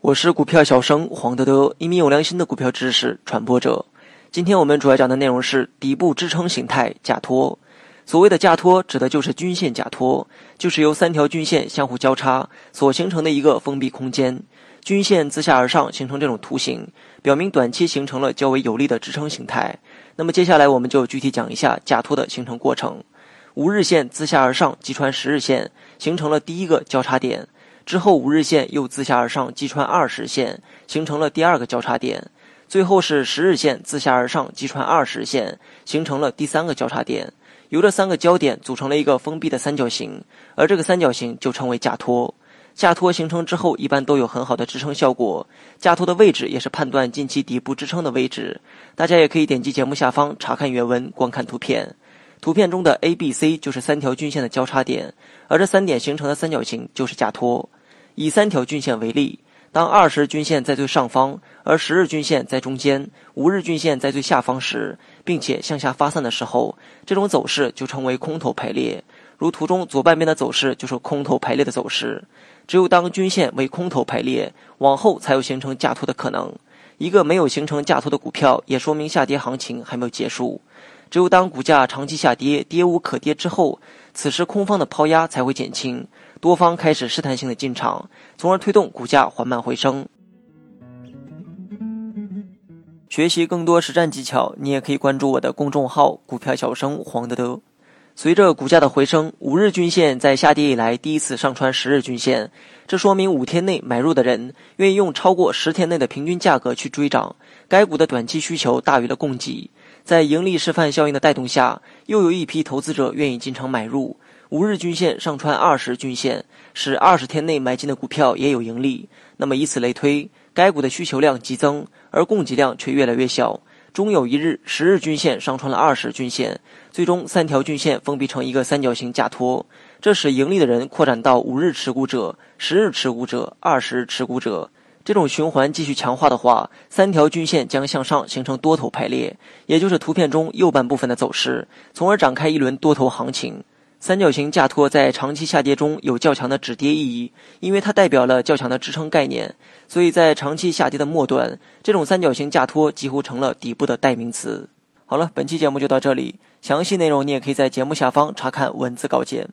[0.00, 3.84] 我是股票小生黄德德，一名有良心的股票知识传播者。
[4.30, 7.58] 今天我们主要讲的内容是底部支撑形态假托。
[8.06, 10.26] 所谓的假托，指的就是均线假托，
[10.58, 14.42] 就是由三条均线相互交叉所形成的一个封闭空间。
[14.80, 16.88] 均线自下而上形成这种图形，
[17.22, 19.78] 表明短期形成了较为有力的支撑形态。
[20.16, 23.02] 那么接下来我们就具体讲一下假托的形成过程。
[23.54, 27.46] 五日线自下而上击穿十日线，形成了第一个交叉点。
[27.84, 32.30] 之后五日线又自下而上击穿二十线，形成了第二个交叉点。
[32.68, 37.30] 最后是十日线自下而上击穿二十线，形成了第三个交叉点。
[37.68, 40.22] 由这三个交点组成了一个封闭的三角形，
[40.54, 42.34] 而这个三角形就称为假托。
[42.74, 45.46] 假托形成之后，一般都有很好的支撑效果。
[45.78, 48.58] 假托的位置也是判断近期底部支撑的位置。
[48.94, 51.94] 大家也可以点击节目下方查看原文，观看图片。
[52.42, 55.14] 图片中的 A、B、C 就是三条均线的交叉点，
[55.46, 57.68] 而这三点形成的三角形就是假托。
[58.16, 59.38] 以三条均线为例，
[59.70, 69.04] 当二十日均线在最上方，而十日均线在中间，五日均线在最下方时，并且向下发散的时候，这种走势就称为空头排列。
[69.38, 72.24] 如图中左半边的走势就是空头排列的走势。
[72.66, 76.52] 只有当均线为空头排列，往后才有形成假托的可能。
[76.98, 80.60] 一个没有形成假托的股票，也说明下跌行情还没有结束。
[81.12, 83.78] 只有当股价长期下跌，跌无可跌之后，
[84.14, 86.06] 此时空方的抛压才会减轻，
[86.40, 90.08] 多方开始试探性的进场，从而推动股价缓慢回升。
[93.10, 97.60] 学习更多实战技巧，你也可以关注我的公众号“股票小生黄德德”。
[98.16, 102.50] 随着股价的回升，五日均线在下跌以来第一次上穿十日均线，
[102.86, 107.36] 这说明五天内买入的人愿意用超过十天内的平均价格去追涨。
[107.68, 109.70] 该股的短期需求大于了供给，
[110.04, 114.16] 在盈利示范效应的带动下，又有一批投资者愿意进场买入。
[114.50, 119.08] 五日均线上穿二十均线，使二十天内买进的股票也有盈利。
[119.38, 123.60] 那么以此类推，该股的需求量激增，而供给量却越来越小。
[123.94, 129.64] 终有一日，十日均线上穿了二十均线，最终三条均线封闭成一个三角形假托，
[130.00, 134.70] 这使盈利的人扩展到五日持股者、十日持股者、二十日持股者。
[135.04, 139.36] 这种循环继续强化的话，三条均线将向上形成多头排列，
[139.66, 143.64] 也就是图片中右半部分的走势，从而展开一轮多头行情。
[143.98, 149.54] 三角形架托在长期下跌中有较强的止跌意义，因为它代表了较强的支撑概念，
[149.86, 154.68] 所以在长期下跌的末端，这种三角形架托几乎成了底部的代名词。
[155.06, 159.48] 好了，本期节目就到这里，详细内容你也可以在节目下方查看文字稿件。